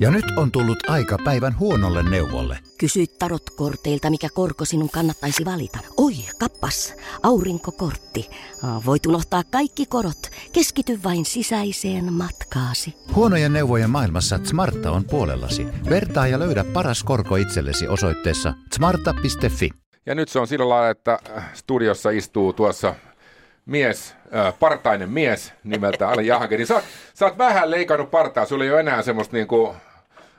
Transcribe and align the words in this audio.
Ja 0.00 0.10
nyt 0.10 0.24
on 0.36 0.52
tullut 0.52 0.90
aika 0.90 1.16
päivän 1.24 1.58
huonolle 1.58 2.10
neuvolle. 2.10 2.58
Kysy 2.78 3.06
tarotkorteilta, 3.18 4.10
mikä 4.10 4.28
korko 4.34 4.64
sinun 4.64 4.90
kannattaisi 4.90 5.44
valita. 5.44 5.78
Oi, 5.96 6.12
kappas, 6.38 6.94
aurinkokortti. 7.22 8.30
Voit 8.86 9.06
unohtaa 9.06 9.42
kaikki 9.50 9.86
korot. 9.86 10.30
Keskity 10.52 11.00
vain 11.04 11.24
sisäiseen 11.24 12.12
matkaasi. 12.12 12.94
Huonojen 13.14 13.52
neuvojen 13.52 13.90
maailmassa 13.90 14.40
Smarta 14.44 14.90
on 14.90 15.04
puolellasi. 15.04 15.66
Vertaa 15.90 16.26
ja 16.26 16.38
löydä 16.38 16.64
paras 16.64 17.04
korko 17.04 17.36
itsellesi 17.36 17.88
osoitteessa 17.88 18.54
smarta.fi. 18.74 19.70
Ja 20.06 20.14
nyt 20.14 20.28
se 20.28 20.38
on 20.38 20.46
sillä 20.46 20.68
lailla, 20.68 20.90
että 20.90 21.18
studiossa 21.52 22.10
istuu 22.10 22.52
tuossa 22.52 22.94
mies, 23.66 24.14
äh, 24.34 24.58
partainen 24.58 25.08
mies 25.08 25.52
nimeltä 25.64 26.08
Ali 26.08 26.26
Jahangiri. 26.26 26.66
Sä, 26.66 26.82
sä 27.14 27.24
oot 27.24 27.38
vähän 27.38 27.70
leikannut 27.70 28.10
partaa, 28.10 28.46
sulla 28.46 28.64
ei 28.64 28.70
ole 28.70 28.80
enää 28.80 29.02
semmoista 29.02 29.36
niinku 29.36 29.74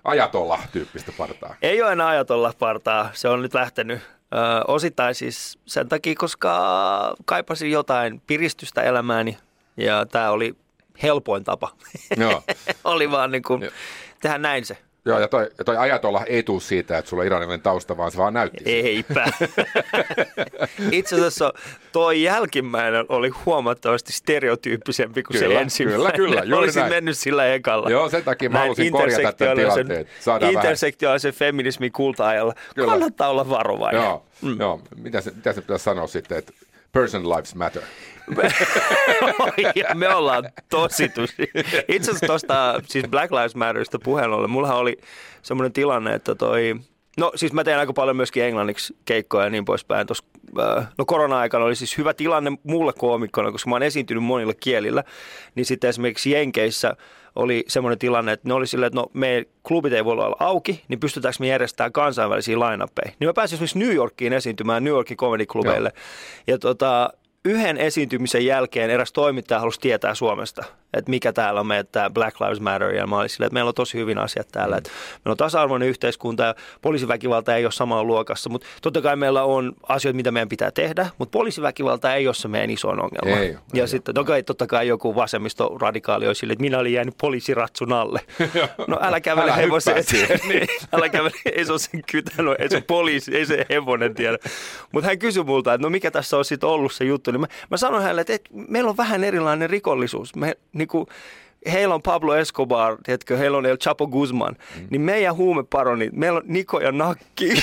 ajatolla-tyyppistä 0.03 1.11
partaa. 1.17 1.55
Ei 1.61 1.81
ole 1.81 1.91
enää 1.91 2.07
ajatolla 2.07 2.53
partaa, 2.59 3.09
se 3.13 3.29
on 3.29 3.41
nyt 3.41 3.53
lähtenyt 3.53 3.99
ö, 3.99 4.37
osittain 4.67 5.15
siis 5.15 5.59
sen 5.65 5.89
takia, 5.89 6.15
koska 6.17 7.15
kaipasin 7.25 7.71
jotain 7.71 8.21
piristystä 8.27 8.81
elämääni 8.81 9.37
ja 9.77 10.05
tämä 10.05 10.31
oli 10.31 10.55
helpoin 11.03 11.43
tapa. 11.43 11.71
Joo. 12.17 12.43
oli 12.83 13.11
vaan 13.11 13.31
niin 13.31 13.43
kuin, 13.43 13.71
tehdä 14.21 14.37
näin 14.37 14.65
se. 14.65 14.77
Joo, 15.05 15.19
ja 15.19 15.27
toi, 15.27 15.49
ja 15.57 15.63
toi 15.63 15.77
ajatolla 15.77 16.25
ei 16.25 16.43
tule 16.43 16.61
siitä, 16.61 16.97
että 16.97 17.09
sulla 17.09 17.21
on 17.21 17.27
iranilainen 17.27 17.61
tausta, 17.61 17.97
vaan 17.97 18.11
se 18.11 18.17
vaan 18.17 18.33
näytti. 18.33 18.63
Eipä. 18.65 19.25
Itse 20.91 21.15
asiassa 21.15 21.53
toi 21.91 22.23
jälkimmäinen 22.23 23.05
oli 23.09 23.29
huomattavasti 23.29 24.13
stereotyyppisempi 24.13 25.23
kuin 25.23 25.39
Kyllä, 25.39 25.55
se 25.55 25.61
ensimmäinen. 25.61 26.13
kyllä, 26.13 26.29
kyllä, 26.29 26.43
juuri 26.43 26.63
Olisin 26.63 26.79
näin. 26.79 26.93
mennyt 26.93 27.17
sillä 27.17 27.53
ekalla. 27.53 27.89
Joo, 27.89 28.09
sen 28.09 28.23
takia 28.23 28.49
mä 28.49 28.53
Näin 28.53 28.63
halusin 28.63 28.91
korjata 28.91 29.33
tämän 29.33 29.57
tilanteen. 29.57 30.07
Intersektionaalisen 30.51 31.33
feminismin 31.33 31.91
kulta-ajalla. 31.91 32.53
Kyllä. 32.75 32.87
Kannattaa 32.87 33.29
olla 33.29 33.49
varovainen. 33.49 34.01
Joo, 34.01 34.25
mm. 34.41 34.59
joo. 34.59 34.81
Mitä, 34.95 35.21
se, 35.21 35.31
mitä 35.31 35.53
se 35.53 35.61
pitäisi 35.61 35.83
sanoa 35.83 36.07
sitten, 36.07 36.37
että 36.37 36.53
person 36.91 37.29
lives 37.29 37.55
matter. 37.55 37.81
me 39.95 40.15
ollaan 40.15 40.49
tosi 40.69 41.09
tosi. 41.09 41.51
Itse 41.87 42.11
asiassa 42.11 42.27
tuosta 42.27 42.81
siis 42.87 43.05
Black 43.09 43.31
Lives 43.31 43.55
Matterista 43.55 43.99
puheen 44.03 44.31
ollen, 44.31 44.49
mullahan 44.49 44.77
oli 44.77 44.97
semmoinen 45.41 45.73
tilanne, 45.73 46.13
että 46.13 46.35
toi, 46.35 46.75
no 47.17 47.31
siis 47.35 47.53
mä 47.53 47.63
teen 47.63 47.79
aika 47.79 47.93
paljon 47.93 48.15
myöskin 48.15 48.43
englanniksi 48.43 48.95
keikkoja 49.05 49.43
ja 49.43 49.49
niin 49.49 49.65
poispäin. 49.65 50.07
Tos, 50.07 50.23
äh, 50.59 50.87
no 50.97 51.05
korona-aikana 51.05 51.65
oli 51.65 51.75
siis 51.75 51.97
hyvä 51.97 52.13
tilanne 52.13 52.51
mulle 52.63 52.93
koomikkona, 52.93 53.51
koska 53.51 53.69
mä 53.69 53.75
oon 53.75 53.83
esiintynyt 53.83 54.23
monilla 54.23 54.53
kielillä, 54.53 55.03
niin 55.55 55.65
sitten 55.65 55.89
esimerkiksi 55.89 56.31
Jenkeissä 56.31 56.95
oli 57.35 57.63
semmoinen 57.67 57.99
tilanne, 57.99 58.31
että 58.31 58.47
ne 58.47 58.53
oli 58.53 58.67
silleen, 58.67 58.87
että 58.87 58.99
no 58.99 59.07
me 59.13 59.45
klubit 59.63 59.93
ei 59.93 60.05
voi 60.05 60.13
olla 60.13 60.35
auki, 60.39 60.83
niin 60.87 60.99
pystytäänkö 60.99 61.37
me 61.39 61.47
järjestämään 61.47 61.91
kansainvälisiä 61.91 62.59
line 62.59 62.85
Niin 63.19 63.29
mä 63.29 63.33
pääsin 63.33 63.55
esimerkiksi 63.55 63.79
New 63.79 63.93
Yorkiin 63.93 64.33
esiintymään 64.33 64.83
New 64.83 64.93
Yorkin 64.93 65.17
comedy 65.17 65.45
klubeille. 65.45 65.91
Ja 66.47 66.57
tota, 66.57 67.13
yhden 67.45 67.77
esiintymisen 67.77 68.45
jälkeen 68.45 68.89
eräs 68.89 69.11
toimittaja 69.11 69.59
halusi 69.59 69.79
tietää 69.79 70.15
Suomesta, 70.15 70.63
että 70.93 71.09
mikä 71.09 71.33
täällä 71.33 71.59
on 71.59 71.67
meidän 71.67 71.85
tämä 71.91 72.09
Black 72.09 72.41
Lives 72.41 72.59
Matter. 72.59 72.91
Ja 72.91 73.07
mä 73.07 73.17
olin 73.17 73.29
silleen, 73.29 73.47
että 73.47 73.53
meillä 73.53 73.69
on 73.69 73.75
tosi 73.75 73.97
hyvin 73.97 74.17
asiat 74.17 74.47
täällä. 74.51 74.77
Että 74.77 74.89
meillä 75.25 75.33
on 75.33 75.37
tasa-arvoinen 75.37 75.89
yhteiskunta 75.89 76.43
ja 76.43 76.55
poliisiväkivalta 76.81 77.55
ei 77.55 77.65
ole 77.65 77.71
samalla 77.71 78.03
luokassa. 78.03 78.49
Mutta 78.49 78.67
totta 78.81 79.01
kai 79.01 79.15
meillä 79.15 79.43
on 79.43 79.73
asioita, 79.89 80.15
mitä 80.15 80.31
meidän 80.31 80.49
pitää 80.49 80.71
tehdä, 80.71 81.09
mutta 81.17 81.31
poliisiväkivalta 81.31 82.15
ei 82.15 82.27
ole 82.27 82.35
se 82.35 82.47
meidän 82.47 82.69
isoin 82.69 82.99
ongelma. 82.99 83.41
Ei 83.41 83.57
ja 83.73 83.81
ei 83.81 83.87
sitten 83.87 84.15
totta 84.15 84.27
kai, 84.27 84.43
totta 84.43 84.67
kai 84.67 84.87
joku 84.87 85.15
vasemmistoradikaali 85.15 86.27
olisi 86.27 86.39
silleen, 86.39 86.53
että 86.53 86.61
minä 86.61 86.79
olin 86.79 86.93
jäänyt 86.93 87.15
poliisiratsun 87.21 87.93
alle. 87.93 88.19
no 88.87 88.97
älä 89.01 89.21
kävele 89.21 89.55
hevosen 89.55 89.97
eteen. 89.97 90.67
älä 90.93 91.09
kävele, 91.09 91.31
ei 91.55 91.65
se 91.65 91.71
ole 91.71 91.79
sen 91.79 92.01
kytänyt, 92.11 92.55
ei 92.59 92.69
se 92.69 92.81
poliisi, 92.81 93.37
ei 93.37 93.45
se 93.45 93.65
hevonen 93.69 94.15
tiedä. 94.15 94.37
Mutta 94.91 95.07
hän 95.07 95.19
kysyi 95.19 95.43
multa, 95.43 95.73
että 95.73 95.85
no 95.87 95.89
mikä 95.89 96.11
tässä 96.11 96.37
on 96.37 96.45
sitten 96.45 96.69
ollut 96.69 96.93
se 96.93 97.05
juttu. 97.05 97.31
Niin 97.31 97.41
mä, 97.41 97.47
mä 97.69 97.77
sanoin 97.77 98.03
hänelle, 98.03 98.21
että, 98.21 98.33
että 98.33 98.49
meillä 98.53 98.89
on 98.89 98.97
vähän 98.97 99.23
erilainen 99.23 99.69
rikollisuus. 99.69 100.35
Me, 100.35 100.55
niinku, 100.81 101.07
heillä 101.71 101.95
on 101.95 102.01
Pablo 102.01 102.35
Escobar, 102.35 102.97
tiedätkö, 103.03 103.37
heillä 103.37 103.57
on 103.57 103.65
El 103.65 103.77
Chapo 103.77 104.07
Guzman, 104.07 104.55
mm. 104.79 104.87
niin 104.89 105.01
meidän 105.01 105.35
huumeparonit, 105.35 106.13
meillä 106.13 106.37
on 106.37 106.43
Niko 106.45 106.79
ja 106.79 106.91
Nakki. 106.91 107.55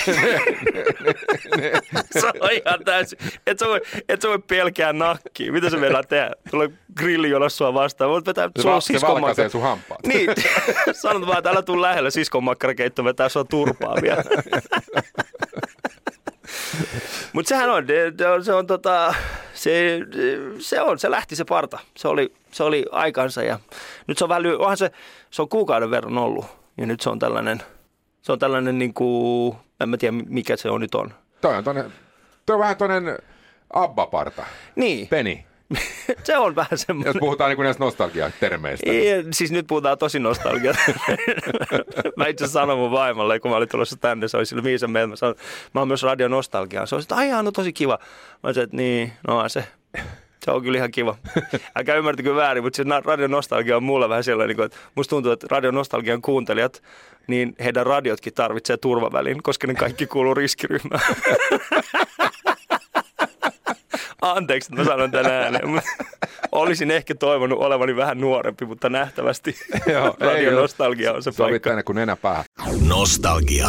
se 2.21 2.27
on 2.41 2.51
ihan 2.53 2.84
täysin, 2.84 3.19
et 3.47 3.59
sä 3.59 3.67
voi, 3.67 3.81
et 4.09 4.23
sä 4.23 4.28
voi 4.28 4.39
pelkää 4.39 4.93
nakkiä. 4.93 5.53
Mitä 5.53 5.71
se 5.71 5.77
meillä 5.77 6.03
tehdä? 6.03 6.31
Tulee 6.51 6.71
grilli, 6.97 7.31
jolla 7.31 7.49
sua 7.49 7.75
vastaan. 7.75 8.11
Voit 8.11 8.27
vetää, 8.27 8.49
Se, 8.57 8.62
sulla 8.62 8.71
va- 8.73 8.77
on 8.77 8.83
se 8.83 8.87
siskon 8.93 9.15
valkaisee 9.15 9.45
makka- 9.45 9.53
sun 9.53 9.62
hampaat. 9.62 10.07
Niin, 10.07 10.31
sanot 11.03 11.27
vaan, 11.27 11.39
että 11.39 11.51
älä 11.51 11.62
tuu 11.62 11.83
lähelle 11.83 12.11
siskon 12.11 12.45
makkarakeitto 12.45 13.05
vetää 13.05 13.28
sua 13.28 13.45
turpaa 13.45 13.95
vielä. 14.03 14.23
Mutta 17.33 17.49
sehän 17.49 17.71
on, 17.71 17.89
de- 17.89 18.12
de- 18.19 18.45
se 18.45 18.53
on 18.53 18.67
tota, 18.67 19.15
se, 19.59 20.01
se 20.59 20.81
on, 20.81 20.99
se 20.99 21.11
lähti 21.11 21.37
se 21.37 21.45
parta. 21.45 21.79
Se 21.97 22.09
oli, 22.09 22.33
se 22.53 22.63
oli 22.63 22.85
aikansa 22.93 23.43
ja 23.43 23.59
nyt 24.07 24.19
se 24.19 24.25
on 24.25 24.29
vähän, 24.29 24.47
onhan 24.47 24.77
se, 24.77 24.91
se 25.31 25.43
on 25.43 25.49
kuukauden 25.49 25.91
verran 25.91 26.19
ollut 26.19 26.47
ja 26.77 26.87
nyt 26.87 27.01
se 27.01 27.11
on 27.11 27.19
tällainen, 27.19 27.63
se 28.23 28.33
on 28.33 28.39
tällainen 28.39 28.79
niin 28.79 28.95
kuin, 28.95 29.57
en 29.81 29.89
mä 29.89 29.97
tiedä 29.97 30.17
mikä 30.29 30.57
se 30.57 30.71
on 30.71 30.81
nyt 30.81 30.95
on. 30.95 31.15
Toi 31.41 31.57
on, 31.57 31.65
tonne, 31.65 31.85
toi 32.47 32.55
on 32.55 32.61
vähän 32.61 32.77
toinen 32.77 33.19
Abba-parta. 33.73 34.45
Niin, 34.77 35.09
Peni, 35.09 35.47
se 36.25 36.39
on 36.39 36.56
vähän 36.56 36.79
semmoinen. 36.79 37.11
jos 37.11 37.21
puhutaan 37.21 37.51
niin 37.51 37.65
näistä 37.65 37.84
nostalgia-termeistä. 37.84 38.91
Ei, 38.91 39.25
siis 39.33 39.53
nyt 39.53 39.67
puhutaan 39.67 39.99
tosi 39.99 40.19
nostalgia. 40.19 40.75
mä 42.17 42.27
itse 42.27 42.47
sanoin 42.47 42.79
mun 42.79 42.91
vaimolle, 42.91 43.41
kun 43.41 43.51
mä 43.51 43.56
olin 43.56 43.69
tulossa 43.69 43.97
tänne, 43.97 44.28
se 44.28 44.37
oli 44.37 44.47
sillä 44.47 44.62
meiltä. 44.62 45.07
Mä 45.07 45.17
sanoin, 45.17 45.39
mä 45.75 45.81
oon 45.81 45.89
myös 45.89 46.03
radio 46.03 46.28
nostalgia. 46.28 46.87
Se 46.87 46.95
oli, 46.95 47.03
että 47.03 47.17
aijaa, 47.17 47.43
no 47.43 47.53
tosi 47.53 47.73
kiva. 47.73 47.99
Mä 48.43 48.53
sanoin, 48.53 48.65
että 48.65 48.77
niin, 48.77 49.12
no 49.28 49.49
se. 49.49 49.65
Se 50.45 50.51
on 50.51 50.62
kyllä 50.62 50.78
ihan 50.78 50.91
kiva. 50.91 51.17
Älkää 51.77 51.97
ymmärtäkö 51.97 52.34
väärin, 52.34 52.62
mutta 52.62 52.77
se 52.77 52.84
na- 52.84 53.01
radio 53.01 53.27
nostalgia 53.27 53.77
on 53.77 53.83
mulle 53.83 54.09
vähän 54.09 54.25
sellainen, 54.25 54.57
niin 54.57 54.67
että 54.67 54.78
musta 54.95 55.11
tuntuu, 55.11 55.33
että 55.33 55.47
radio 55.51 55.71
nostalgian 55.71 56.23
kuuntelijat, 56.23 56.83
niin 57.27 57.55
heidän 57.65 57.87
radiotkin 57.87 58.34
tarvitsee 58.34 58.77
turvavälin, 58.77 59.43
koska 59.43 59.67
ne 59.67 59.75
kaikki 59.75 60.07
kuuluu 60.07 60.34
riskiryhmään. 60.34 61.03
Anteeksi, 64.23 64.69
että 64.73 64.83
mä 64.83 64.91
sanon 64.91 65.11
tänään 65.11 65.43
ääneen, 65.55 65.83
olisin 66.53 66.91
ehkä 66.91 67.15
toivonut 67.15 67.59
olevani 67.59 67.97
vähän 67.97 68.21
nuorempi, 68.21 68.65
mutta 68.65 68.89
nähtävästi 68.89 69.56
Joo, 69.93 70.17
radio 70.21 70.61
nostalgia 70.61 71.12
on 71.12 71.23
se 71.23 71.33
Sovit 71.33 71.51
paikka. 71.53 71.71
tänne 71.71 71.83
kuin 71.83 71.97
nenä 71.97 72.17
päähän. 72.17 72.45
Nostalgia. 72.89 73.69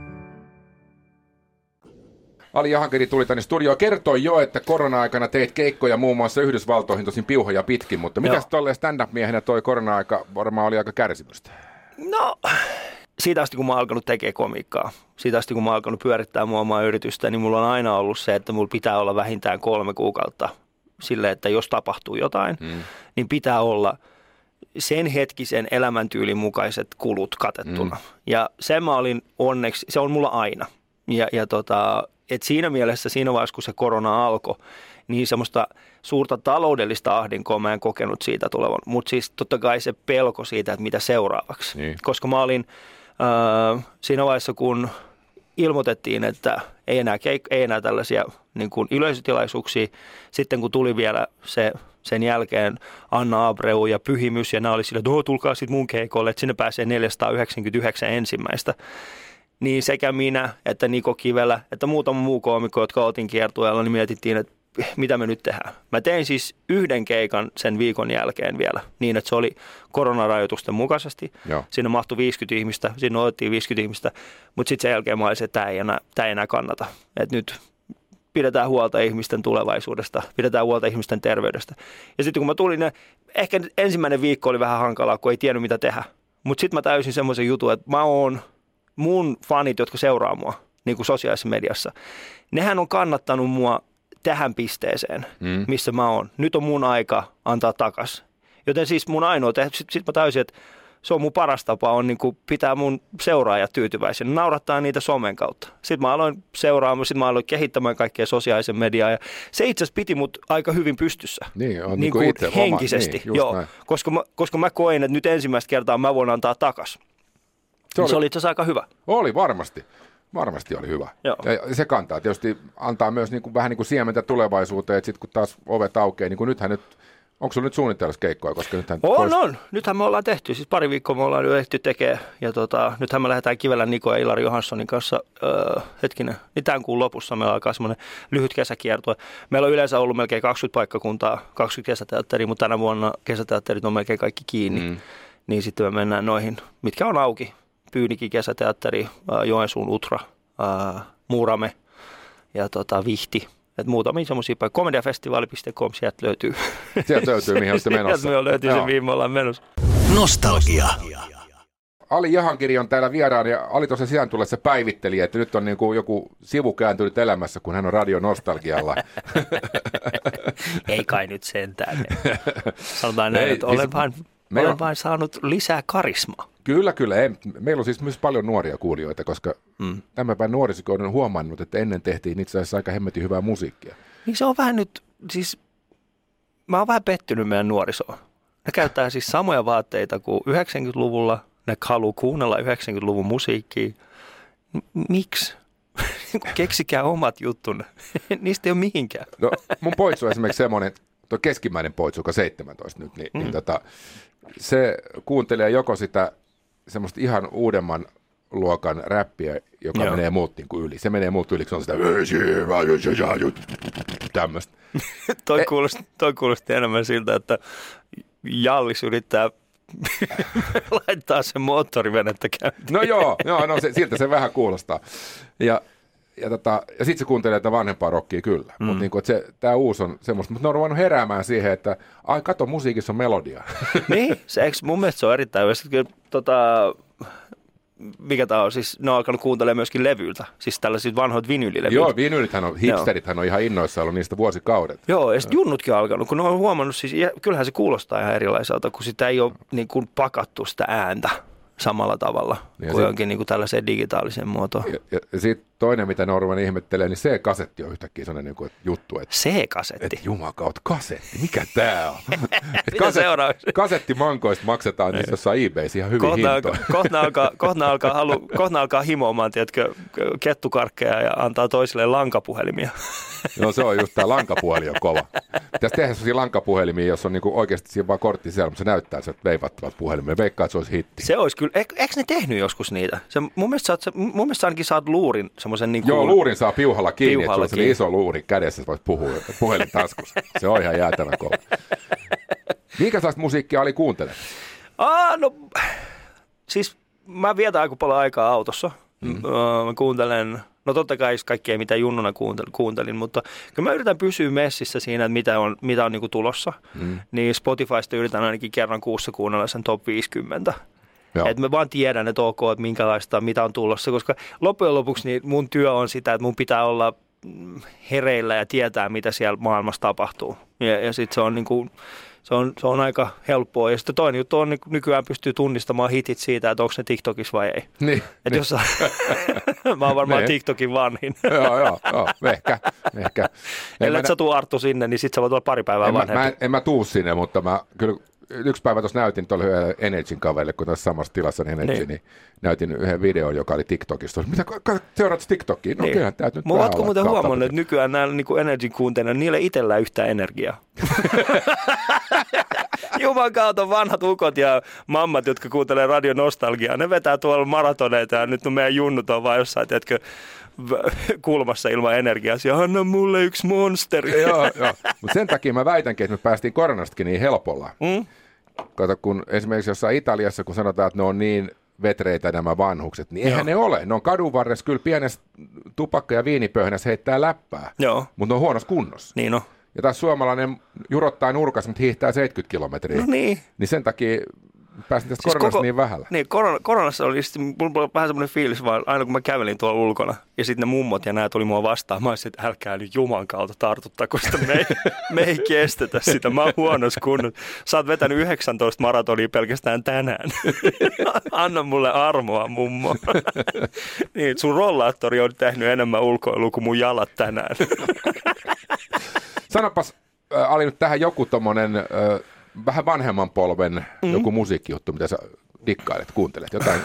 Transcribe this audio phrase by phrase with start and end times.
[2.53, 3.77] Ali Jahankeri tuli tänne studioon.
[3.77, 8.49] Kertoi jo, että korona-aikana teit keikkoja muun muassa Yhdysvaltoihin, tosin piuhoja pitkin, mutta mitäs Joo.
[8.49, 11.51] tolleen stand-up-miehenä toi korona-aika varmaan oli aika kärsimystä?
[11.97, 12.35] No,
[13.19, 16.45] siitä asti kun mä oon alkanut tekemään komiikkaa, siitä asti kun mä oon alkanut pyörittää
[16.45, 19.93] mua omaa yritystä, niin mulla on aina ollut se, että mulla pitää olla vähintään kolme
[19.93, 20.49] kuukautta
[21.01, 22.83] sille, että jos tapahtuu jotain, mm.
[23.15, 23.97] niin pitää olla
[24.77, 27.95] sen hetkisen elämäntyylin mukaiset kulut katettuna.
[27.95, 28.01] Mm.
[28.27, 30.65] Ja sen mä olin onneksi, se on mulla aina.
[31.07, 34.55] Ja, ja tota, et siinä mielessä siinä vaiheessa, kun se korona alkoi,
[35.07, 35.67] niin semmoista
[36.01, 38.79] suurta taloudellista ahdinkoa mä en kokenut siitä tulevan.
[38.85, 41.77] Mutta siis totta kai se pelko siitä, että mitä seuraavaksi.
[41.77, 41.95] Niin.
[42.01, 42.67] Koska mä olin
[43.75, 44.89] äh, siinä vaiheessa, kun
[45.57, 49.87] ilmoitettiin, että ei enää, keik- ei enää tällaisia niin kuin yleisötilaisuuksia.
[50.31, 51.71] Sitten kun tuli vielä se
[52.03, 52.79] sen jälkeen
[53.11, 56.39] Anna Abreu ja Pyhimys ja nämä oli sillä, että no, tulkaa sitten mun keikolle, että
[56.39, 58.73] sinne pääsee 499 ensimmäistä.
[59.61, 64.37] Niin sekä minä että Niko Kivelä että muutama muu koomikko, jotka oltiin kiertueella, niin mietittiin,
[64.37, 64.53] että
[64.97, 65.73] mitä me nyt tehdään.
[65.91, 69.55] Mä tein siis yhden keikan sen viikon jälkeen vielä, niin että se oli
[69.91, 71.31] koronarajoitusten mukaisesti.
[71.49, 71.65] Joo.
[71.69, 74.11] Sinne mahtui 50 ihmistä, sinne otettiin 50 ihmistä,
[74.55, 76.85] mutta sitten sen jälkeen mä olisin, että tämä ei enää, tämä ei enää kannata.
[77.19, 77.59] Et nyt
[78.33, 81.75] pidetään huolta ihmisten tulevaisuudesta, pidetään huolta ihmisten terveydestä.
[82.17, 82.93] Ja sitten kun mä tulin, ne,
[83.35, 86.03] ehkä ensimmäinen viikko oli vähän hankalaa, kun ei tiennyt mitä tehdä.
[86.43, 88.39] Mutta sitten mä täysin semmoisen jutun, että mä oon
[88.95, 90.53] mun fanit, jotka seuraa mua
[90.85, 91.91] niin kuin sosiaalisessa mediassa,
[92.51, 93.81] nehän on kannattanut mua
[94.23, 95.65] tähän pisteeseen, mm.
[95.67, 96.31] missä mä oon.
[96.37, 98.23] Nyt on mun aika antaa takas.
[98.67, 100.53] Joten siis mun ainoa tehdä, sitten sit mä täysin, että
[101.01, 105.35] se on mun paras tapa on niin kuin pitää mun seuraajat tyytyväisenä, naurattaa niitä somen
[105.35, 105.67] kautta.
[105.81, 109.17] Sitten mä aloin seuraamaan, sitten mä aloin kehittämään kaikkea sosiaalisen mediaa ja
[109.51, 111.45] se itse asiassa piti mut aika hyvin pystyssä.
[111.55, 113.67] Niin, on niin kuin itse henkisesti, oma, niin, joo, näin.
[113.85, 116.99] koska mä, koska mä koin, että nyt ensimmäistä kertaa mä voin antaa takas.
[117.95, 118.83] Se oli, se oli itse asiassa aika hyvä.
[119.07, 119.85] Oli varmasti.
[120.33, 121.07] Varmasti oli hyvä.
[121.23, 121.35] Joo.
[121.67, 125.19] Ja se kantaa tietysti, antaa myös niin kuin, vähän niin kuin siementä tulevaisuuteen, että sitten
[125.19, 126.81] kun taas ovet aukeaa, niin kuin nythän nyt,
[127.39, 128.99] onko sulla nyt suunnittelussa keikkoja, koska nythän...
[129.03, 129.57] On, on.
[129.71, 132.19] Nythän me ollaan tehty, siis pari viikkoa me ollaan jo ehty tekemään.
[132.41, 136.81] Ja tota, nythän me lähdetään Kivelän Niko ja Ilari Johanssonin kanssa, öö, hetkinen, niin tämän
[136.83, 139.15] kuun lopussa meillä alkaa semmoinen lyhyt kesäkiertue.
[139.49, 144.19] Meillä on yleensä ollut melkein 20 paikkakuntaa, 20 kesäteatteria, mutta tänä vuonna kesäteatterit on melkein
[144.19, 144.81] kaikki kiinni.
[144.81, 144.97] Mm.
[145.47, 147.53] Niin sitten me mennään noihin, mitkä on auki.
[147.91, 150.19] Pyynikin kesäteatteri, ää, Joensuun Utra,
[150.59, 151.73] ää, Muurame
[152.53, 153.47] ja tota, Vihti.
[153.77, 154.81] Et muutamia semmoisia paikkoja.
[154.81, 156.55] Komediafestivaali.com, sieltä löytyy.
[157.05, 158.21] Sieltä löytyy, mihin olette menossa.
[158.21, 158.79] Sieltä me löytyy Joo.
[158.79, 159.63] se viime ollaan menossa.
[160.15, 160.87] Nostalgia.
[162.09, 165.77] Ali Jahankiri on täällä vieraan ja Ali tuossa sisään tullessa päivitteli, että nyt on niin
[165.77, 168.95] kuin joku sivu kääntynyt elämässä, kun hän on radio nostalgialla.
[170.87, 171.97] Ei kai nyt sentään.
[173.01, 174.13] Sanotaan näin, Ei, että siis olen,
[174.51, 176.47] me olen on- vain saanut lisää karismaa.
[176.63, 177.15] Kyllä, kyllä.
[177.15, 177.29] Ei.
[177.59, 180.01] Meillä on siis myös paljon nuoria kuulijoita, koska mm.
[180.15, 183.95] tämän päivän nuorisokouden on huomannut, että ennen tehtiin itse asiassa aika hemmetin hyvää musiikkia.
[184.25, 185.57] Niin se on vähän nyt, siis
[186.67, 188.17] mä oon vähän pettynyt meidän nuorisoon.
[188.65, 191.45] Ne käyttää siis samoja vaatteita kuin 90-luvulla.
[191.67, 193.89] Ne haluaa kuunnella 90-luvun musiikkia.
[194.73, 195.53] M- miksi?
[196.55, 197.83] Keksikää omat juttunne.
[198.41, 199.25] Niistä ei ole mihinkään.
[199.41, 199.51] No,
[199.81, 200.91] mun poitsu on esimerkiksi semmoinen,
[201.31, 203.39] tuo keskimmäinen poitsu, joka on 17 nyt, niin, mm.
[203.39, 203.81] niin tota,
[204.57, 206.31] se kuuntelee joko sitä
[206.87, 208.05] semmoista ihan uudemman
[208.51, 210.15] luokan räppiä, joka Joo.
[210.15, 210.99] Menee muut niin kuin yli.
[210.99, 211.93] Se menee muut yli, kun se on sitä
[214.33, 214.73] tämmöistä.
[215.45, 217.57] Toi, kuulosti, toi kuulosti enemmän siltä, että
[218.43, 219.49] Jallis yrittää
[221.07, 222.93] laittaa sen moottorivenettä käyntiin.
[222.93, 224.99] No joo, joo no se, siltä se vähän kuulostaa.
[225.59, 225.81] Ja,
[226.37, 228.73] ja, tota, ja sitten se kuuntelee tätä vanhempaa rockia kyllä.
[228.79, 228.85] Mm.
[228.85, 230.53] Mutta niinku, se, tämä uusi on semmoista.
[230.53, 233.63] Mutta ne on ruvennut heräämään siihen, että ai kato, musiikissa on melodia.
[234.07, 235.73] niin, se, eikö, mun mielestä se on erittäin hyvä.
[235.89, 236.55] Kyllä, tota,
[238.19, 241.95] mikä tämä on, siis ne on alkanut kuuntelemaan myöskin levyiltä, siis tällaiset vanhoit vinyylilevyt.
[241.95, 244.99] joo, vinylithän on, hipsterithän on ihan innoissa ollut niistä vuosikaudet.
[245.07, 248.21] Joo, ja sitten junnutkin on alkanut, kun ne on huomannut, siis ja kyllähän se kuulostaa
[248.21, 251.29] ihan erilaiselta, kun sitä ei ole niin kuin pakattu sitä ääntä
[251.79, 254.85] samalla tavalla Ja kuin se- jonkin niin kuin tällaiseen digitaaliseen muotoon.
[254.87, 258.55] Ja, ja, ja sitten toinen, mitä ruvennut ihmettelee, niin se kasetti on yhtäkkiä sellainen niin
[258.55, 260.05] kuin, juttu, että C-kasetti.
[260.05, 262.17] et jumakaut, kasetti, mikä tää on?
[262.87, 263.67] Et Mitä seuraavaksi?
[263.73, 266.53] Kasettimankoista maksetaan niissä jossain eBayssä ihan hyvin Kohta hintoja.
[266.55, 269.93] alkaa, kohta, alkaa, kohta, alkaa halu, kohta alkaa himoamaan, tiedätkö,
[270.39, 272.89] kettukarkkeja ja antaa toisille lankapuhelimia.
[273.59, 275.25] No se on just tämä lankapuheli on kova.
[275.71, 279.21] Pitäisi tehdä sellaisia lankapuhelimia, jos on niinku oikeasti siinä vaan kortti siellä, mutta se näyttää
[279.21, 280.37] sieltä veivattavat puhelimia.
[280.37, 281.23] Veikkaa, että se olisi hitti.
[281.23, 283.19] Se olisi kyllä, eikö, ne tehnyt joskus niitä?
[283.29, 286.25] Se, mun, mielestä sä oot, se- mun mielestä ainakin saat luurin semmoisen niin kuin, Joo,
[286.25, 287.91] luurin saa piuhalla kiinni, Piuhalla että kiinni.
[287.91, 290.39] iso luuri kädessä, voit puhua puhelin taskussa.
[290.59, 291.55] Se on ihan jäätävän kova.
[292.99, 294.31] Minkälaista musiikkia oli kuuntele?
[294.97, 295.55] Aa, no,
[296.69, 296.97] siis
[297.27, 298.91] mä vietän aika paljon aikaa autossa.
[299.21, 299.41] Mm.
[299.85, 302.33] Mä kuuntelen, no totta kai kaikkea mitä junnuna
[302.71, 303.41] kuuntelin, mutta
[303.73, 306.73] kyllä mä yritän pysyä messissä siinä, että mitä on, mitä on niinku tulossa.
[306.95, 307.19] Mm.
[307.31, 310.73] Niin Spotifysta yritän ainakin kerran kuussa kuunnella sen top 50.
[311.35, 311.47] Joo.
[311.47, 315.41] Että mä vaan tiedän, että ok, että minkälaista, mitä on tulossa, koska loppujen lopuksi niin
[315.43, 317.13] mun työ on sitä, että mun pitää olla
[318.11, 320.57] hereillä ja tietää, mitä siellä maailmassa tapahtuu.
[320.79, 321.91] Ja, ja sitten se on niin kuin,
[322.43, 323.91] Se on, se on aika helppoa.
[323.91, 327.57] Ja sitten toinen juttu on, niin nykyään pystyy tunnistamaan hitit siitä, että onko ne TikTokissa
[327.57, 327.83] vai ei.
[327.99, 328.57] Niin, Että niin.
[328.57, 328.73] jos
[329.99, 330.47] mä oon varmaan Niin.
[330.47, 331.35] TikTokin vanhin.
[331.51, 332.79] joo, joo, joo, ehkä,
[333.25, 333.49] ehkä.
[333.99, 336.19] Ellei mä- sä tuu Arttu sinne, niin sit sä voit olla pari päivää en, mä,
[336.19, 336.39] vanhempi.
[336.39, 338.17] mä, en, en mä tuu sinne, mutta mä kyllä
[338.65, 339.65] yksi päivä tuossa näytin tuolle
[339.97, 341.99] Energyn kaverille, kun tässä samassa tilassa on Energy, niin.
[341.99, 342.07] Niin.
[342.07, 342.21] niin
[342.61, 344.43] näytin yhden videon, joka oli TikTokista.
[344.47, 344.65] Mitä,
[345.15, 345.95] seuraat TikTokia?
[345.95, 346.13] No niin.
[346.13, 349.65] kyllähän tää nyt Mä ootko muuten huomannut, että nykyään näillä niin Energyn kuuntelijoilla, niillä ei
[349.65, 350.81] itsellään yhtään energiaa.
[353.19, 358.47] Juman kautta vanhat ukot ja mammat, jotka kuuntelee Radio Nostalgiaa, ne vetää tuolla maratoneita ja
[358.47, 360.19] nyt meidän junnut on vaan jossain, tiedätkö,
[361.41, 362.57] kulmassa ilman energiaa.
[362.57, 364.41] Siellä, anna mulle yksi monsteri.
[364.41, 364.93] joo, joo.
[365.21, 367.89] Mutta sen takia mä väitänkin, että me päästiin koronastakin niin helpolla.
[367.99, 368.25] Mm?
[368.95, 373.47] Kato, kun esimerkiksi jossain Italiassa, kun sanotaan, että ne on niin vetreitä nämä vanhukset, niin
[373.47, 373.65] eihän Joo.
[373.65, 374.05] ne ole.
[374.05, 375.39] Ne on kadun varressa kyllä pienessä
[375.95, 379.33] tupakka- ja viinipöhnässä heittää läppää, Joo, mutta ne on huonossa kunnossa.
[379.35, 379.61] niin on.
[379.95, 380.77] Ja taas suomalainen
[381.09, 383.17] jurottaa nurkassa, mutta hiihtää 70 kilometriä.
[383.17, 383.59] No niin.
[383.77, 384.41] Niin sen takia
[385.09, 386.27] pääsin tästä Siis koronasta koko- niin vähällä.
[386.29, 389.77] Niin, korona, koronassa oli sitten, mulla oli vähän semmoinen fiilis, vaan aina kun mä kävelin
[389.77, 392.97] tuolla ulkona, ja sitten ne mummot ja nämä tuli mua vastaan, mä olisin, että älkää
[392.97, 394.85] nyt Juman kautta tartuttako sitä, me ei,
[395.35, 397.59] me ei kestetä sitä, mä oon huonossa kunnossa.
[397.85, 400.49] Sä oot vetänyt 19 maratonia pelkästään tänään.
[401.51, 403.15] Anna mulle armoa, mummo.
[404.35, 407.75] niin, sun rollaattori on tehnyt enemmän ulkoilua kuin mun jalat tänään.
[409.69, 410.13] Sanopas,
[410.67, 411.91] Ali nyt tähän joku tommonen
[412.85, 414.33] vähän vanhemman polven mm.
[414.33, 415.37] joku musiikkijuttu, mitä sä
[415.85, 416.73] dikkailet, kuuntelet.
[416.73, 417.01] Jotain,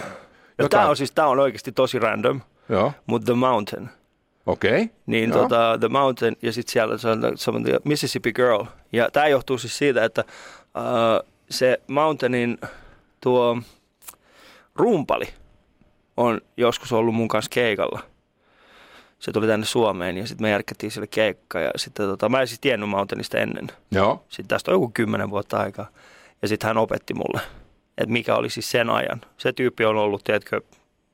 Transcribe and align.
Ja 0.59 0.69
tää 0.69 0.89
on 0.89 0.97
siis, 0.97 1.13
tää 1.13 1.27
on 1.27 1.39
oikeasti 1.39 1.73
tosi 1.73 1.99
random, 1.99 2.41
Joo, 2.69 2.93
mutta 3.07 3.27
The 3.27 3.35
Mountain. 3.35 3.89
okei. 4.47 4.83
Okay. 4.83 4.95
Niin 5.07 5.31
Joo. 5.31 5.43
tota, 5.43 5.77
The 5.81 5.89
Mountain 5.89 6.37
ja 6.43 6.53
sitten 6.53 6.73
siellä 6.73 6.99
se 6.99 7.09
on 7.09 7.23
semmoinen 7.35 7.81
Mississippi 7.85 8.33
Girl. 8.33 8.65
Ja 8.93 9.11
tämä 9.13 9.29
johtuu 9.29 9.59
siis 9.59 9.79
siitä, 9.79 10.05
että 10.05 10.25
uh, 10.59 11.31
se 11.51 11.81
Mountainin 11.89 12.59
tuo 13.21 13.59
rumpali 14.75 15.29
on 16.17 16.41
joskus 16.57 16.93
ollut 16.93 17.15
mun 17.15 17.29
kanssa 17.29 17.51
keikalla. 17.55 18.01
Se 19.19 19.33
tuli 19.33 19.47
tänne 19.47 19.67
Suomeen 19.67 20.17
ja 20.17 20.27
sitten 20.27 20.45
me 20.45 20.51
järkättiin 20.51 20.91
sille 20.91 21.07
keikka. 21.07 21.61
Ja 21.61 21.71
sitten 21.77 22.07
tota, 22.07 22.29
mä 22.29 22.41
en 22.41 22.49
siis 22.49 22.61
tiennyt 22.61 22.89
Mountainista 22.89 23.39
ennen. 23.39 23.67
Joo, 23.91 24.25
Sitten 24.29 24.49
tästä 24.49 24.71
on 24.71 24.75
joku 24.75 24.91
kymmenen 24.95 25.31
vuotta 25.31 25.59
aikaa. 25.59 25.89
Ja 26.43 26.49
sitten 26.49 26.69
hän 26.69 26.79
opetti 26.79 27.15
mulle, 27.15 27.41
että 27.99 28.13
mikä 28.13 28.37
oli 28.37 28.51
siis 28.51 28.71
sen 28.71 28.91
ajan. 28.91 29.21
Se 29.37 29.53
tyyppi 29.53 29.85
on 29.85 29.97
ollut, 29.97 30.25
tiedätkö, 30.25 30.61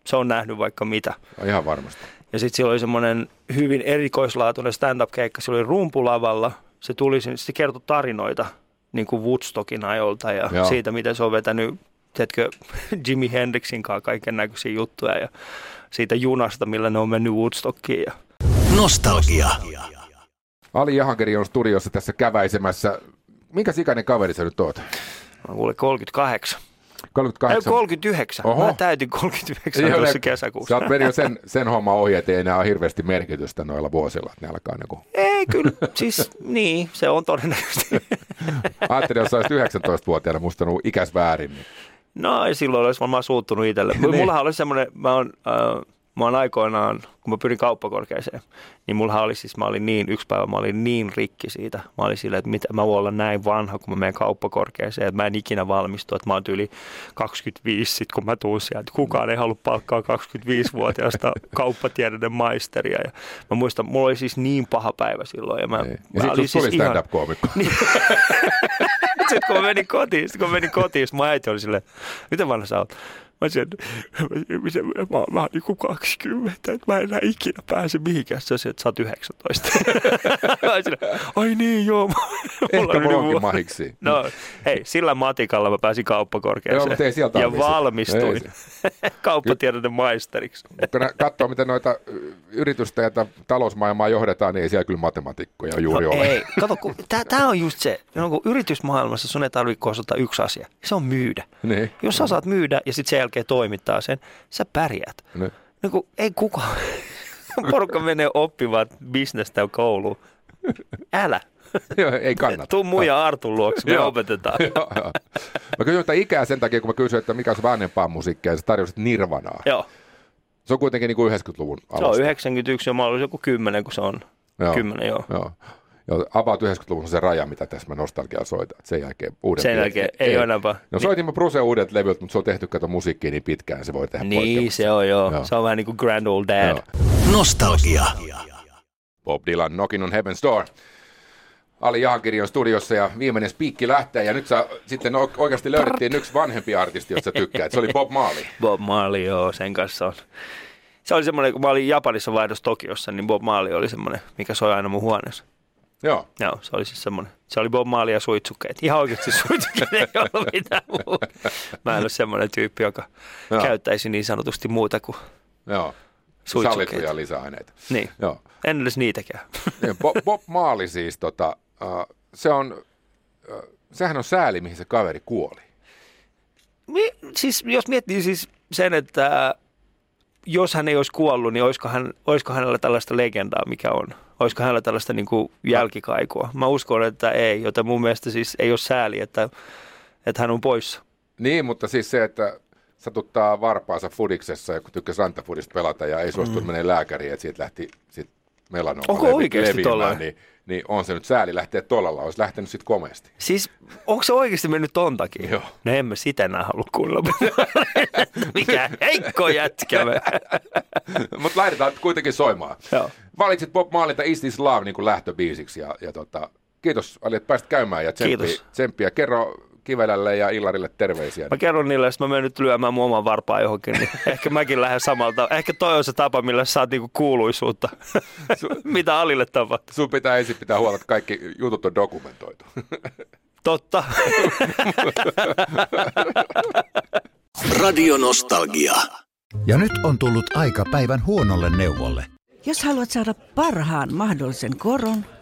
se 0.06 0.16
on 0.16 0.28
nähnyt 0.28 0.58
vaikka 0.58 0.84
mitä. 0.84 1.14
ihan 1.44 1.64
varmasti. 1.64 2.00
Ja 2.32 2.38
sitten 2.38 2.56
sillä 2.56 2.70
oli 2.70 2.78
semmoinen 2.78 3.28
hyvin 3.54 3.80
erikoislaatuinen 3.80 4.72
stand-up-keikka. 4.72 5.40
Se 5.40 5.50
oli 5.50 5.62
rumpulavalla. 5.62 6.52
Se 6.80 6.94
tuli, 6.94 7.20
se 7.20 7.52
kertoi 7.52 7.82
tarinoita 7.86 8.46
niin 8.92 9.06
kuin 9.06 9.22
Woodstockin 9.22 9.84
ajolta 9.84 10.32
ja. 10.32 10.50
Joo. 10.52 10.64
siitä, 10.64 10.92
miten 10.92 11.14
se 11.14 11.24
on 11.24 11.32
vetänyt, 11.32 11.74
tiedätkö, 12.12 12.50
Jimi 13.08 13.32
Hendrixin 13.32 13.82
kanssa 13.82 14.00
kaiken 14.00 14.36
näköisiä 14.36 14.72
juttuja 14.72 15.18
ja 15.18 15.28
siitä 15.90 16.14
junasta, 16.14 16.66
millä 16.66 16.90
ne 16.90 16.98
on 16.98 17.08
mennyt 17.08 17.32
Woodstockiin. 17.32 18.04
Ja 18.06 18.12
Nostalgia. 18.76 19.48
Ali 20.74 20.96
Jahankeri 20.96 21.36
on 21.36 21.46
studiossa 21.46 21.90
tässä 21.90 22.12
käväisemässä. 22.12 22.98
Minkä 23.52 23.72
ikäinen 23.78 24.04
kaveri 24.04 24.34
sä 24.34 24.44
nyt 24.44 24.60
oot? 24.60 24.82
mä 25.48 25.54
kuulin 25.54 25.76
38. 25.76 26.60
Ei, 26.60 27.08
38. 27.12 27.72
39. 27.72 28.46
Oho. 28.46 28.66
Mä 28.66 28.74
täytin 28.74 29.10
39 29.10 29.82
Joo, 29.82 29.96
tuossa 29.96 30.14
ne- 30.14 30.20
kesäkuussa. 30.20 30.68
Sä 30.68 30.76
oot 30.76 30.88
mennyt 30.88 31.14
sen, 31.14 31.38
sen 31.46 31.68
homman 31.68 31.94
ohi, 31.94 32.14
että 32.14 32.32
ei 32.32 32.38
enää 32.38 32.56
ole 32.56 32.66
hirveästi 32.66 33.02
merkitystä 33.02 33.64
noilla 33.64 33.92
vuosilla. 33.92 34.32
Että 34.32 34.46
ne 34.46 34.50
alkaa 34.50 34.76
niinku... 34.76 35.00
Ei 35.14 35.46
kyllä, 35.46 35.72
siis 35.94 36.30
niin, 36.44 36.90
se 36.92 37.08
on 37.08 37.24
todennäköisesti. 37.24 37.96
Ajattelin, 38.88 39.20
jos 39.20 39.30
sä 39.30 39.36
olisit 39.36 39.80
19-vuotiaana 39.84 40.38
mustanut 40.38 40.80
ikäs 40.84 41.14
väärin. 41.14 41.50
Niin... 41.50 41.66
No 42.14 42.44
ei 42.44 42.54
silloin 42.54 42.86
olisi 42.86 43.00
varmaan 43.00 43.22
suuttunut 43.22 43.64
itselle. 43.66 43.92
niin. 43.98 44.16
Mullahan 44.16 44.42
oli 44.42 44.52
semmoinen, 44.52 44.86
mä 44.94 45.14
oon, 45.14 45.32
äh, 45.46 45.82
mä 46.14 46.24
oon 46.24 46.34
aikoinaan, 46.34 47.00
kun 47.20 47.32
mä 47.32 47.36
pyrin 47.42 47.58
kauppakorkeeseen, 47.58 48.40
niin 48.86 48.96
mullahan 48.96 49.22
oli 49.22 49.34
siis, 49.34 49.56
mä 49.56 49.64
olin 49.64 49.86
niin, 49.86 50.08
yksi 50.08 50.26
päivä 50.26 50.46
mä 50.46 50.56
olin 50.56 50.84
niin 50.84 51.12
rikki 51.16 51.50
siitä. 51.50 51.78
Mä 51.78 52.04
olin 52.04 52.16
silleen, 52.16 52.38
että 52.38 52.50
mitä, 52.50 52.68
mä 52.72 52.86
voin 52.86 52.98
olla 52.98 53.10
näin 53.10 53.44
vanha, 53.44 53.78
kun 53.78 53.94
mä 53.94 53.98
menen 53.98 54.14
kauppakorkeeseen, 54.14 55.08
että 55.08 55.16
mä 55.16 55.26
en 55.26 55.34
ikinä 55.34 55.68
valmistu, 55.68 56.14
että 56.14 56.30
mä 56.30 56.34
oon 56.34 56.42
yli 56.48 56.70
25 57.14 57.94
sit, 57.96 58.12
kun 58.12 58.24
mä 58.24 58.36
tuun 58.36 58.60
sieltä. 58.60 58.92
Kukaan 58.94 59.30
ei 59.30 59.36
halua 59.36 59.56
palkkaa 59.62 60.00
25-vuotiaasta 60.00 61.32
kauppatiedeiden 61.56 62.32
maisteria. 62.32 62.98
Ja 63.04 63.10
mä 63.50 63.54
muistan, 63.56 63.86
mulla 63.86 64.06
oli 64.06 64.16
siis 64.16 64.36
niin 64.36 64.66
paha 64.66 64.92
päivä 64.92 65.24
silloin. 65.24 65.60
Ja, 65.60 65.68
mä, 65.68 65.78
Ei. 65.78 65.84
Ja 65.90 65.96
mä 66.14 66.20
sitten 66.20 66.30
olin 66.30 66.48
siis 66.48 66.64
ihan- 66.64 66.74
stand-up-koomikko. 66.86 67.48
sitten 69.32 69.54
kun 69.54 69.64
menin 69.64 69.86
kotiin, 69.86 70.28
sit 70.28 70.40
kun 70.40 70.50
menin 70.50 70.70
kotiin, 70.70 71.06
sit 71.06 71.14
mun 71.14 71.26
äiti 71.26 71.50
oli 71.50 71.60
silleen, 71.60 71.82
miten 72.30 72.48
vanha 72.48 72.66
sä 72.66 72.78
oot? 72.78 72.96
Mä 73.42 73.48
sanoin, 73.48 74.62
miten 74.62 74.86
mä, 74.86 75.18
oon- 75.18 75.26
mä 75.32 75.40
oon 75.40 75.48
niinku 75.52 75.76
20, 75.76 76.72
että 76.72 76.92
mä 76.92 76.98
en 76.98 77.04
enää 77.04 77.18
ikinä 77.22 77.62
pääse 77.70 77.98
mihinkään. 77.98 78.40
Se 78.40 78.54
on 78.54 78.58
se, 78.58 78.68
että 78.68 78.82
sä 78.82 78.88
oot 78.88 78.98
19. 78.98 79.68
Mä 80.62 80.72
olin 80.72 80.84
silleen, 80.84 81.20
Ai 81.36 81.54
niin, 81.54 81.86
joo. 81.86 82.10
Ehkä 82.72 83.00
mulla 83.00 83.16
onkin 83.16 83.42
mahiksi. 83.42 83.94
No 84.00 84.24
hei, 84.64 84.80
sillä 84.84 85.14
matikalla 85.14 85.70
mä 85.70 85.78
pääsin 85.80 86.04
kauppakorkeeseen. 86.04 86.90
Joo, 86.90 87.06
ei 87.06 87.12
sieltä 87.12 87.38
ja 87.38 87.58
valmistuin 87.58 88.40
kauppatiedoiden 89.22 89.92
maisteriksi. 89.92 90.64
Kun 90.90 91.00
katsoo, 91.18 91.48
miten 91.48 91.66
noita 91.66 91.96
yritystä 92.50 93.02
ja 93.02 93.10
talousmaailmaa 93.46 94.08
johdetaan, 94.08 94.54
niin 94.54 94.62
ei 94.62 94.68
siellä 94.68 94.84
kyllä 94.84 95.00
matemaatikkoja 95.00 95.80
juuri 95.80 96.06
no, 96.06 96.12
ole. 96.12 96.22
ei, 96.22 96.42
kato, 96.60 96.76
kun, 96.76 96.94
tää, 97.08 97.24
tää 97.24 97.48
on 97.48 97.58
just 97.58 97.78
se, 97.78 98.00
no, 98.14 98.30
kun 98.30 98.40
yritysmaailmassa 98.44 99.28
sun 99.28 99.42
ei 99.44 99.50
tarvitse 99.50 99.88
osata 99.88 100.14
yksi 100.14 100.42
asia. 100.42 100.66
Se 100.84 100.94
on 100.94 101.02
myydä. 101.02 101.44
Niin. 101.62 101.90
Jos 102.02 102.16
sä 102.16 102.24
osaat 102.24 102.46
myydä 102.46 102.80
ja 102.86 102.92
sitten 102.92 103.10
sen 103.10 103.18
jälkeen 103.32 103.46
toimittaa 103.46 104.00
sen, 104.00 104.20
sä 104.50 104.64
pärjät. 104.72 105.24
Niin. 105.34 105.52
No 105.82 105.90
kun 105.90 106.06
ei 106.18 106.30
kukaan, 106.34 106.76
porukka 107.70 108.00
menee 108.00 108.28
oppimaan 108.34 108.86
bisnestä 109.10 109.68
kouluun. 109.70 110.16
Älä. 111.12 111.40
Joo, 111.96 112.10
ei 112.22 112.34
kannata. 112.34 112.66
Tuu 112.66 112.84
mun 112.84 113.06
ja 113.06 113.24
Artun 113.26 113.54
luokse, 113.54 113.90
me 113.90 113.98
opetetaan. 113.98 114.56
Joo, 114.60 114.88
joo. 114.96 115.10
Mä 115.78 115.84
kysyin 115.84 116.02
tätä 116.04 116.12
ikää 116.12 116.44
sen 116.44 116.60
takia, 116.60 116.80
kun 116.80 116.90
mä 116.90 116.94
kysyin, 116.94 117.18
että 117.18 117.34
mikä 117.34 117.50
on 117.50 117.56
se 117.56 117.62
vanhempaa 117.62 118.08
musiikkia, 118.08 118.52
ja 118.52 118.56
sä 118.56 118.62
tarjosit 118.66 118.96
Nirvanaa. 118.96 119.62
Joo, 119.66 119.86
Se 120.64 120.72
on 120.74 120.78
kuitenkin 120.78 121.08
niin 121.08 121.16
kuin 121.16 121.32
90-luvun 121.32 121.78
se 121.78 121.86
on 121.90 122.04
alusta. 122.04 122.22
91 122.22 122.90
ja 122.90 122.94
mä 122.94 123.04
olin 123.04 123.20
joku 123.20 123.38
10, 123.38 123.84
kun 123.84 123.92
se 123.92 124.00
on. 124.00 124.20
Joo. 124.58 124.74
10, 124.74 125.08
joo. 125.08 125.24
Joo. 125.30 125.50
Joo, 126.08 126.26
about 126.34 126.62
90-luvun 126.62 127.04
on 127.04 127.08
se 127.08 127.20
raja, 127.20 127.46
mitä 127.46 127.66
tässä 127.66 127.88
mä 127.88 127.94
nostalgiaa 127.94 128.44
soitan. 128.44 128.78
Sen 128.84 129.00
jälkeen 129.00 129.36
uudet 129.42 129.62
Sen 129.62 129.76
jälkeen 129.76 130.08
ei 130.18 130.36
ole 130.36 130.44
enää 130.44 130.60
No 130.90 130.98
soitin 130.98 131.26
mä 131.26 131.32
uudet 131.62 131.92
levyt, 131.92 132.20
mutta 132.20 132.32
se 132.32 132.38
on 132.38 132.44
tehty 132.44 132.66
kato 132.66 132.88
musiikkia 132.88 133.30
niin 133.30 133.42
pitkään, 133.42 133.84
se 133.84 133.92
voi 133.92 134.08
tehdä 134.08 134.24
Niin, 134.24 134.72
se 134.72 134.90
on 134.90 135.08
joo. 135.08 135.32
Joo. 135.32 135.44
Se 135.44 135.54
on 135.54 135.64
vähän 135.64 135.76
niin 135.76 135.84
kuin 135.84 135.96
Grand 135.96 136.26
Old 136.26 136.44
Dad. 136.48 136.68
Joo. 136.68 136.82
Nostalgia. 137.32 138.04
Bob 139.24 139.42
Dylan, 139.46 139.72
Knockin 139.72 140.02
on 140.02 140.12
Heaven's 140.12 140.42
Door. 140.42 140.64
Ali 141.80 142.00
Jahankiri 142.00 142.40
on 142.40 142.48
studiossa 142.48 142.94
ja 142.94 143.10
viimeinen 143.18 143.50
spiikki 143.50 143.88
lähtee 143.88 144.24
ja 144.24 144.32
nyt 144.32 144.46
sä 144.46 144.66
sitten 144.86 145.12
oikeasti 145.36 145.72
löydettiin 145.72 146.16
yksi 146.16 146.34
vanhempi 146.34 146.74
artisti, 146.74 147.14
josta 147.14 147.24
sä 147.24 147.32
tykkäät. 147.32 147.72
Se 147.72 147.78
oli 147.78 147.88
Bob 147.92 148.10
Marley. 148.10 148.44
Bob 148.60 148.80
Marley, 148.80 149.24
joo, 149.24 149.52
sen 149.52 149.74
kanssa 149.74 150.06
on. 150.06 150.12
Se 151.02 151.14
oli 151.14 151.24
semmoinen, 151.24 151.52
kun 151.52 151.60
mä 151.60 151.68
olin 151.68 151.88
Japanissa 151.88 152.32
vaihdossa 152.32 152.64
Tokiossa, 152.64 153.12
niin 153.12 153.26
Bob 153.26 153.42
Marley 153.42 153.72
oli 153.72 153.88
semmoinen, 153.88 154.20
mikä 154.38 154.54
soi 154.54 154.72
aina 154.72 154.88
mun 154.88 155.00
huoneessa. 155.00 155.44
Joo. 156.02 156.28
Joo, 156.40 156.58
se 156.62 156.70
oli 156.76 156.84
siis 156.84 157.02
semmoinen. 157.02 157.32
Se 157.48 157.60
oli 157.60 157.68
Bob 157.68 157.86
Marley 157.88 158.14
ja 158.14 158.20
suitsukkeet. 158.20 158.78
Ihan 158.82 158.98
oikeasti 158.98 159.32
suitsukkeet 159.48 159.92
ei 159.92 160.06
ollut 160.16 160.48
mitään 160.52 160.82
muuta. 160.88 161.26
Mä 161.84 161.96
en 161.96 162.02
ole 162.02 162.08
semmoinen 162.08 162.50
tyyppi, 162.50 162.82
joka 162.82 163.04
Joo. 163.50 163.62
käyttäisi 163.62 164.08
niin 164.08 164.24
sanotusti 164.24 164.68
muuta 164.68 165.00
kuin 165.00 165.16
Joo. 165.66 165.94
Suitsukkeet. 166.44 166.88
Sallittuja 166.88 167.16
lisäaineita. 167.16 167.72
niin. 167.90 168.10
Joo. 168.18 168.40
En 168.64 168.82
edes 168.82 168.96
niitäkään. 168.98 169.44
Niin, 169.82 169.96
Bob, 169.96 170.16
Bob 170.24 170.42
Marley 170.46 170.88
siis, 170.88 171.18
tota, 171.18 171.56
uh, 171.82 172.16
se 172.34 172.48
on 172.52 172.72
uh, 173.50 173.62
sehän 173.92 174.16
on 174.16 174.24
sääli, 174.24 174.60
mihin 174.60 174.76
se 174.76 174.84
kaveri 174.84 175.22
kuoli. 175.26 175.60
Mi- 176.86 177.12
siis, 177.36 177.62
jos 177.66 177.88
miettii 177.88 178.22
siis 178.22 178.48
sen, 178.72 178.94
että 178.94 179.54
jos 180.46 180.74
hän 180.74 180.88
ei 180.88 180.96
olisi 180.96 181.12
kuollut, 181.12 181.52
niin 181.52 181.62
olisiko, 181.64 181.88
hän, 181.88 182.12
olisiko 182.26 182.52
hänellä 182.52 182.78
tällaista 182.78 183.16
legendaa, 183.16 183.62
mikä 183.66 183.90
on? 183.92 184.08
Olisiko 184.40 184.62
hänellä 184.62 184.80
tällaista 184.80 185.12
niin 185.12 185.26
kuin 185.26 185.52
jälkikaikua? 185.64 186.50
Mä 186.54 186.66
uskon, 186.66 187.02
että 187.02 187.30
ei, 187.30 187.62
joten 187.62 187.86
mun 187.86 188.00
mielestä 188.00 188.30
siis 188.30 188.56
ei 188.58 188.70
ole 188.70 188.78
sääli, 188.78 189.20
että, 189.20 189.48
että 190.26 190.42
hän 190.42 190.50
on 190.50 190.60
poissa. 190.60 191.02
Niin, 191.38 191.64
mutta 191.64 191.88
siis 191.88 192.10
se, 192.10 192.24
että 192.24 192.60
satuttaa 192.98 193.60
varpaansa 193.60 194.08
fudiksessa, 194.08 194.80
kun 194.80 194.92
tykkäsi 194.92 195.18
rantafudista 195.18 195.74
pelata 195.74 196.06
ja 196.06 196.20
ei 196.20 196.32
suostunut 196.32 196.64
mm. 196.64 196.66
menee 196.66 196.86
lääkäriin, 196.86 197.32
että 197.32 197.42
siitä 197.42 197.62
lähti 197.62 197.88
sit 198.10 198.30
melanooma 198.72 199.04
Onko 199.08 199.26
levi- 199.26 199.34
oikeasti 199.34 199.84
leviämään, 199.84 200.18
niin, 200.18 200.36
niin 200.66 200.82
on 200.88 201.04
se 201.04 201.14
nyt 201.14 201.24
sääli 201.24 201.54
lähteä 201.54 201.82
tolalla, 201.82 202.22
olisi 202.22 202.38
lähtenyt 202.40 202.70
sitten 202.70 202.84
komeasti. 202.84 203.30
Siis 203.38 203.70
onko 204.06 204.22
se 204.22 204.32
oikeasti 204.32 204.68
mennyt 204.68 204.92
ton 204.92 205.16
takia? 205.16 205.50
Joo. 205.50 205.62
No 205.84 205.92
emme 205.92 206.16
sitä 206.16 206.44
enää 206.44 206.62
halua 206.64 206.84
kuulla. 206.92 207.22
Mikä 208.54 208.90
heikko 209.00 209.48
jätkä 209.48 210.04
me. 210.04 210.20
Mutta 211.42 211.60
laitetaan 211.60 211.92
kuitenkin 212.00 212.32
soimaan. 212.32 212.76
Joo. 212.92 213.10
Valitsit 213.38 213.72
Bob 213.72 213.92
Marleyta 213.92 214.22
Is 214.22 214.40
This 214.40 214.58
Love 214.58 214.84
niin 214.84 215.04
lähtöbiisiksi 215.04 215.80
ja, 215.80 215.94
ja 216.00 216.12
tota, 216.12 216.50
kiitos 216.82 217.18
Ali, 217.22 217.36
että 217.36 217.46
pääsit 217.46 217.66
käymään 217.66 218.04
ja 218.04 218.12
tsemppiä, 218.12 218.36
Kiitos. 218.46 218.64
tsemppiä. 218.72 219.10
Kerro 219.10 219.54
Kivelälle 219.84 220.36
ja 220.36 220.50
Illarille 220.50 220.90
terveisiä. 220.98 221.48
Mä 221.50 221.56
kerron 221.56 221.88
niille, 221.88 222.06
että 222.06 222.24
mä 222.24 222.28
menen 222.28 222.44
nyt 222.44 222.58
lyömään 222.58 222.94
mun 222.94 223.04
oman 223.04 223.24
varpaan 223.24 223.62
johonkin, 223.62 223.94
niin 223.94 224.08
ehkä 224.32 224.50
mäkin 224.50 224.80
lähden 224.80 225.00
samalta. 225.00 225.48
Ehkä 225.50 225.72
toi 225.72 225.96
on 225.96 226.04
se 226.04 226.12
tapa, 226.12 226.42
millä 226.42 226.64
sä 226.64 226.72
saat 226.72 226.90
niinku 226.90 227.10
kuuluisuutta. 227.12 227.88
Mitä 228.84 229.20
Alille 229.20 229.46
tapahtuu. 229.46 229.94
Sun 229.94 230.10
pitää 230.10 230.38
ensin 230.38 230.56
pitää 230.56 230.78
huolta, 230.78 230.96
että 230.96 231.06
kaikki 231.06 231.40
jutut 231.58 231.86
on 231.86 231.94
dokumentoitu. 231.94 232.64
Totta. 233.64 234.04
Radio 237.80 238.16
Nostalgia. 238.16 238.94
Ja 239.66 239.78
nyt 239.78 239.92
on 240.04 240.18
tullut 240.18 240.56
aika 240.56 240.84
päivän 240.90 241.26
huonolle 241.26 241.70
neuvolle. 241.76 242.26
Jos 242.66 242.84
haluat 242.84 243.10
saada 243.10 243.34
parhaan 243.34 244.14
mahdollisen 244.14 244.76
koron, 244.76 245.24